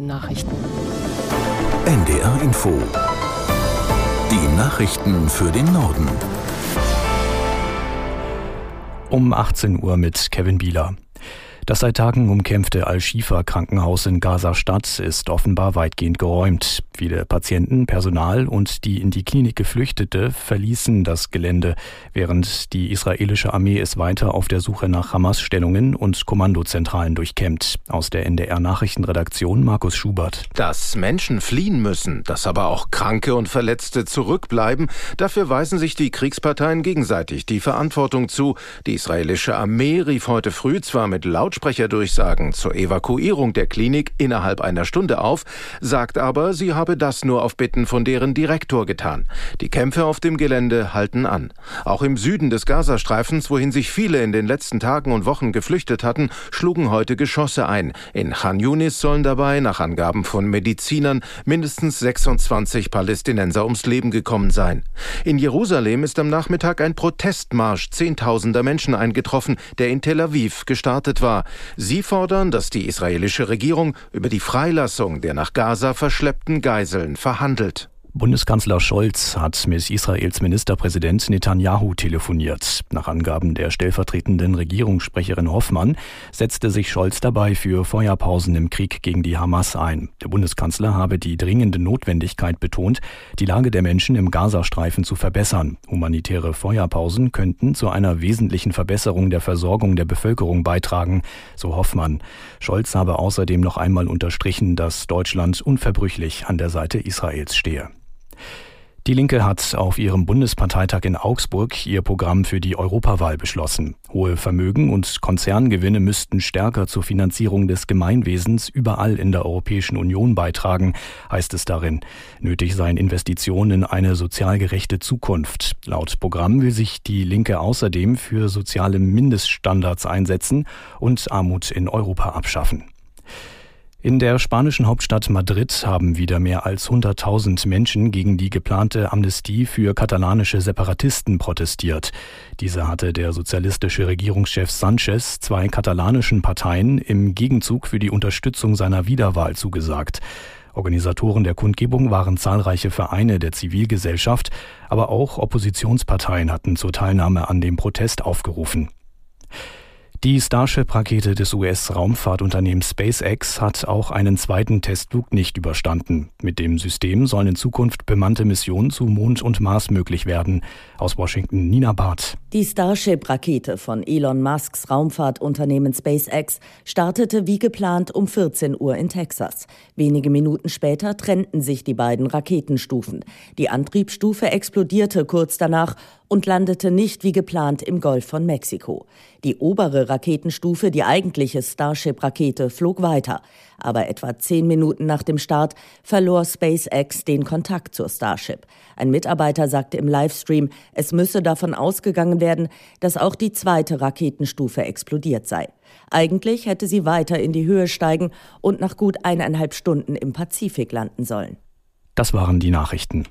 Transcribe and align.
Nachrichten. 0.00 0.56
NDR 1.86 2.42
Info. 2.42 2.72
Die 4.30 4.56
Nachrichten 4.56 5.28
für 5.28 5.50
den 5.50 5.72
Norden. 5.72 6.08
Um 9.10 9.32
18 9.32 9.82
Uhr 9.82 9.96
mit 9.96 10.30
Kevin 10.30 10.58
Bieler. 10.58 10.96
Das 11.66 11.80
seit 11.80 11.96
Tagen 11.96 12.30
umkämpfte 12.30 12.86
Al-Shifa-Krankenhaus 12.86 14.06
in 14.06 14.20
Gaza-Stadt 14.20 15.00
ist 15.00 15.28
offenbar 15.28 15.74
weitgehend 15.74 16.16
geräumt. 16.16 16.84
Viele 16.96 17.24
Patienten, 17.24 17.86
Personal 17.86 18.46
und 18.46 18.84
die 18.84 19.00
in 19.00 19.10
die 19.10 19.24
Klinik 19.24 19.56
Geflüchtete 19.56 20.30
verließen 20.30 21.02
das 21.02 21.32
Gelände, 21.32 21.74
während 22.12 22.72
die 22.72 22.92
israelische 22.92 23.52
Armee 23.52 23.80
es 23.80 23.98
weiter 23.98 24.32
auf 24.34 24.46
der 24.46 24.60
Suche 24.60 24.88
nach 24.88 25.12
Hamas-Stellungen 25.12 25.96
und 25.96 26.24
Kommandozentralen 26.24 27.16
durchkämmt. 27.16 27.80
Aus 27.88 28.10
der 28.10 28.26
NDR-Nachrichtenredaktion 28.26 29.64
Markus 29.64 29.96
Schubert. 29.96 30.44
Dass 30.54 30.94
Menschen 30.94 31.40
fliehen 31.40 31.82
müssen, 31.82 32.22
dass 32.22 32.46
aber 32.46 32.68
auch 32.68 32.92
Kranke 32.92 33.34
und 33.34 33.48
Verletzte 33.48 34.04
zurückbleiben, 34.04 34.88
dafür 35.16 35.48
weisen 35.48 35.80
sich 35.80 35.96
die 35.96 36.12
Kriegsparteien 36.12 36.84
gegenseitig 36.84 37.44
die 37.44 37.58
Verantwortung 37.58 38.28
zu. 38.28 38.54
Die 38.86 38.94
israelische 38.94 39.56
Armee 39.56 40.00
rief 40.00 40.28
heute 40.28 40.52
früh 40.52 40.80
zwar 40.80 41.08
mit 41.08 41.24
laut 41.24 41.55
Lautsprecherdurchsagen 41.56 42.52
zur 42.52 42.74
Evakuierung 42.74 43.54
der 43.54 43.66
Klinik 43.66 44.12
innerhalb 44.18 44.60
einer 44.60 44.84
Stunde 44.84 45.22
auf, 45.22 45.44
sagt 45.80 46.18
aber, 46.18 46.52
sie 46.52 46.74
habe 46.74 46.98
das 46.98 47.24
nur 47.24 47.42
auf 47.42 47.56
Bitten 47.56 47.86
von 47.86 48.04
deren 48.04 48.34
Direktor 48.34 48.84
getan. 48.84 49.24
Die 49.62 49.70
Kämpfe 49.70 50.04
auf 50.04 50.20
dem 50.20 50.36
Gelände 50.36 50.92
halten 50.92 51.24
an. 51.24 51.54
Auch 51.86 52.02
im 52.02 52.18
Süden 52.18 52.50
des 52.50 52.66
Gazastreifens, 52.66 53.48
wohin 53.48 53.72
sich 53.72 53.90
viele 53.90 54.22
in 54.22 54.32
den 54.32 54.46
letzten 54.46 54.80
Tagen 54.80 55.12
und 55.12 55.24
Wochen 55.24 55.52
geflüchtet 55.52 56.04
hatten, 56.04 56.28
schlugen 56.50 56.90
heute 56.90 57.16
Geschosse 57.16 57.66
ein. 57.66 57.94
In 58.12 58.32
Khan 58.32 58.60
Yunis 58.60 59.00
sollen 59.00 59.22
dabei, 59.22 59.60
nach 59.60 59.80
Angaben 59.80 60.24
von 60.24 60.44
Medizinern, 60.44 61.22
mindestens 61.46 62.00
26 62.00 62.90
Palästinenser 62.90 63.64
ums 63.64 63.86
Leben 63.86 64.10
gekommen 64.10 64.50
sein. 64.50 64.84
In 65.24 65.38
Jerusalem 65.38 66.04
ist 66.04 66.18
am 66.18 66.28
Nachmittag 66.28 66.82
ein 66.82 66.94
Protestmarsch 66.94 67.88
zehntausender 67.88 68.62
Menschen 68.62 68.94
eingetroffen, 68.94 69.56
der 69.78 69.88
in 69.88 70.02
Tel 70.02 70.20
Aviv 70.20 70.66
gestartet 70.66 71.22
war. 71.22 71.45
Sie 71.76 72.02
fordern, 72.02 72.50
dass 72.50 72.70
die 72.70 72.86
israelische 72.86 73.48
Regierung 73.48 73.96
über 74.12 74.28
die 74.28 74.40
Freilassung 74.40 75.20
der 75.20 75.34
nach 75.34 75.52
Gaza 75.52 75.94
verschleppten 75.94 76.60
Geiseln 76.60 77.16
verhandelt. 77.16 77.88
Bundeskanzler 78.18 78.80
Scholz 78.80 79.36
hat 79.36 79.66
mit 79.66 79.90
Israels 79.90 80.40
Ministerpräsident 80.40 81.28
Netanyahu 81.28 81.92
telefoniert. 81.92 82.80
Nach 82.90 83.08
Angaben 83.08 83.52
der 83.52 83.70
stellvertretenden 83.70 84.54
Regierungssprecherin 84.54 85.52
Hoffmann 85.52 85.98
setzte 86.32 86.70
sich 86.70 86.90
Scholz 86.90 87.20
dabei 87.20 87.54
für 87.54 87.84
Feuerpausen 87.84 88.54
im 88.54 88.70
Krieg 88.70 89.02
gegen 89.02 89.22
die 89.22 89.36
Hamas 89.36 89.76
ein. 89.76 90.08
Der 90.22 90.28
Bundeskanzler 90.28 90.94
habe 90.94 91.18
die 91.18 91.36
dringende 91.36 91.78
Notwendigkeit 91.78 92.58
betont, 92.58 93.00
die 93.38 93.44
Lage 93.44 93.70
der 93.70 93.82
Menschen 93.82 94.16
im 94.16 94.30
Gazastreifen 94.30 95.04
zu 95.04 95.14
verbessern. 95.14 95.76
Humanitäre 95.86 96.54
Feuerpausen 96.54 97.32
könnten 97.32 97.74
zu 97.74 97.90
einer 97.90 98.22
wesentlichen 98.22 98.72
Verbesserung 98.72 99.28
der 99.28 99.42
Versorgung 99.42 99.94
der 99.94 100.06
Bevölkerung 100.06 100.64
beitragen, 100.64 101.20
so 101.54 101.76
Hoffmann. 101.76 102.22
Scholz 102.60 102.94
habe 102.94 103.18
außerdem 103.18 103.60
noch 103.60 103.76
einmal 103.76 104.08
unterstrichen, 104.08 104.74
dass 104.74 105.06
Deutschland 105.06 105.60
unverbrüchlich 105.60 106.46
an 106.46 106.56
der 106.56 106.70
Seite 106.70 106.98
Israels 106.98 107.54
stehe. 107.54 107.90
Die 109.06 109.14
Linke 109.14 109.44
hat 109.44 109.76
auf 109.76 110.00
ihrem 110.00 110.26
Bundesparteitag 110.26 111.04
in 111.04 111.14
Augsburg 111.14 111.86
ihr 111.86 112.02
Programm 112.02 112.44
für 112.44 112.58
die 112.58 112.76
Europawahl 112.76 113.36
beschlossen. 113.36 113.94
Hohe 114.12 114.36
Vermögen 114.36 114.92
und 114.92 115.20
Konzerngewinne 115.20 116.00
müssten 116.00 116.40
stärker 116.40 116.88
zur 116.88 117.04
Finanzierung 117.04 117.68
des 117.68 117.86
Gemeinwesens 117.86 118.68
überall 118.68 119.20
in 119.20 119.30
der 119.30 119.46
Europäischen 119.46 119.96
Union 119.96 120.34
beitragen, 120.34 120.94
heißt 121.30 121.54
es 121.54 121.64
darin. 121.64 122.00
Nötig 122.40 122.74
seien 122.74 122.96
Investitionen 122.96 123.70
in 123.70 123.84
eine 123.84 124.16
sozial 124.16 124.58
gerechte 124.58 124.98
Zukunft. 124.98 125.76
Laut 125.84 126.18
Programm 126.18 126.60
will 126.60 126.72
sich 126.72 127.00
die 127.00 127.22
Linke 127.22 127.60
außerdem 127.60 128.16
für 128.16 128.48
soziale 128.48 128.98
Mindeststandards 128.98 130.04
einsetzen 130.04 130.66
und 130.98 131.30
Armut 131.30 131.70
in 131.70 131.88
Europa 131.88 132.30
abschaffen. 132.30 132.86
In 134.02 134.18
der 134.18 134.38
spanischen 134.38 134.86
Hauptstadt 134.86 135.30
Madrid 135.30 135.84
haben 135.86 136.18
wieder 136.18 136.38
mehr 136.38 136.66
als 136.66 136.90
100.000 136.90 137.66
Menschen 137.66 138.10
gegen 138.10 138.36
die 138.36 138.50
geplante 138.50 139.10
Amnestie 139.10 139.64
für 139.64 139.94
katalanische 139.94 140.60
Separatisten 140.60 141.38
protestiert. 141.38 142.12
Diese 142.60 142.86
hatte 142.86 143.14
der 143.14 143.32
sozialistische 143.32 144.06
Regierungschef 144.06 144.70
Sanchez 144.70 145.40
zwei 145.40 145.68
katalanischen 145.68 146.42
Parteien 146.42 146.98
im 146.98 147.34
Gegenzug 147.34 147.86
für 147.86 147.98
die 147.98 148.10
Unterstützung 148.10 148.76
seiner 148.76 149.06
Wiederwahl 149.06 149.56
zugesagt. 149.56 150.20
Organisatoren 150.74 151.42
der 151.42 151.54
Kundgebung 151.54 152.10
waren 152.10 152.36
zahlreiche 152.36 152.90
Vereine 152.90 153.38
der 153.38 153.52
Zivilgesellschaft, 153.52 154.50
aber 154.90 155.08
auch 155.08 155.38
Oppositionsparteien 155.38 156.52
hatten 156.52 156.76
zur 156.76 156.92
Teilnahme 156.92 157.48
an 157.48 157.62
dem 157.62 157.76
Protest 157.76 158.22
aufgerufen. 158.22 158.90
Die 160.26 160.40
Starship-Rakete 160.40 161.36
des 161.36 161.54
US-Raumfahrtunternehmens 161.54 162.90
SpaceX 162.90 163.60
hat 163.60 163.86
auch 163.86 164.10
einen 164.10 164.36
zweiten 164.36 164.82
Testflug 164.82 165.32
nicht 165.32 165.56
überstanden. 165.56 166.30
Mit 166.42 166.58
dem 166.58 166.80
System 166.80 167.28
sollen 167.28 167.46
in 167.46 167.54
Zukunft 167.54 168.06
bemannte 168.06 168.44
Missionen 168.44 168.90
zu 168.90 169.04
Mond 169.04 169.40
und 169.40 169.60
Mars 169.60 169.88
möglich 169.88 170.26
werden. 170.26 170.62
Aus 170.98 171.16
Washington 171.16 171.68
Nina 171.68 171.92
Barth. 171.92 172.34
Die 172.52 172.64
Starship-Rakete 172.64 173.78
von 173.78 174.02
Elon 174.02 174.42
Musks 174.42 174.90
Raumfahrtunternehmen 174.90 175.92
SpaceX 175.94 176.58
startete 176.84 177.46
wie 177.46 177.60
geplant 177.60 178.12
um 178.12 178.26
14 178.26 178.74
Uhr 178.76 178.96
in 178.96 179.08
Texas. 179.08 179.68
Wenige 179.94 180.30
Minuten 180.30 180.68
später 180.68 181.16
trennten 181.16 181.60
sich 181.60 181.84
die 181.84 181.94
beiden 181.94 182.26
Raketenstufen. 182.26 183.24
Die 183.58 183.68
Antriebsstufe 183.68 184.50
explodierte 184.50 185.24
kurz 185.24 185.56
danach 185.56 185.94
und 186.28 186.46
landete 186.46 186.90
nicht 186.90 187.24
wie 187.24 187.32
geplant 187.32 187.82
im 187.82 188.00
Golf 188.00 188.26
von 188.26 188.46
Mexiko. 188.46 189.06
Die 189.44 189.56
obere 189.56 190.08
Raketenstufe, 190.08 190.90
die 190.90 191.04
eigentliche 191.04 191.62
Starship-Rakete, 191.62 192.70
flog 192.70 193.02
weiter. 193.02 193.42
Aber 193.78 194.08
etwa 194.08 194.38
zehn 194.38 194.66
Minuten 194.66 195.06
nach 195.06 195.22
dem 195.22 195.38
Start 195.38 195.74
verlor 196.02 196.44
SpaceX 196.44 197.24
den 197.24 197.44
Kontakt 197.44 197.94
zur 197.94 198.08
Starship. 198.08 198.66
Ein 198.96 199.10
Mitarbeiter 199.10 199.68
sagte 199.68 199.98
im 199.98 200.08
Livestream, 200.08 200.70
es 200.92 201.12
müsse 201.12 201.42
davon 201.42 201.74
ausgegangen 201.74 202.40
werden, 202.40 202.68
dass 203.00 203.16
auch 203.16 203.34
die 203.34 203.52
zweite 203.52 204.00
Raketenstufe 204.00 204.82
explodiert 204.82 205.46
sei. 205.46 205.68
Eigentlich 206.10 206.66
hätte 206.66 206.86
sie 206.86 207.04
weiter 207.04 207.38
in 207.38 207.52
die 207.52 207.66
Höhe 207.66 207.88
steigen 207.88 208.30
und 208.60 208.80
nach 208.80 208.96
gut 208.96 209.18
eineinhalb 209.24 209.74
Stunden 209.74 210.16
im 210.16 210.32
Pazifik 210.32 210.92
landen 210.92 211.24
sollen. 211.24 211.56
Das 212.14 212.32
waren 212.32 212.60
die 212.60 212.70
Nachrichten. 212.70 213.26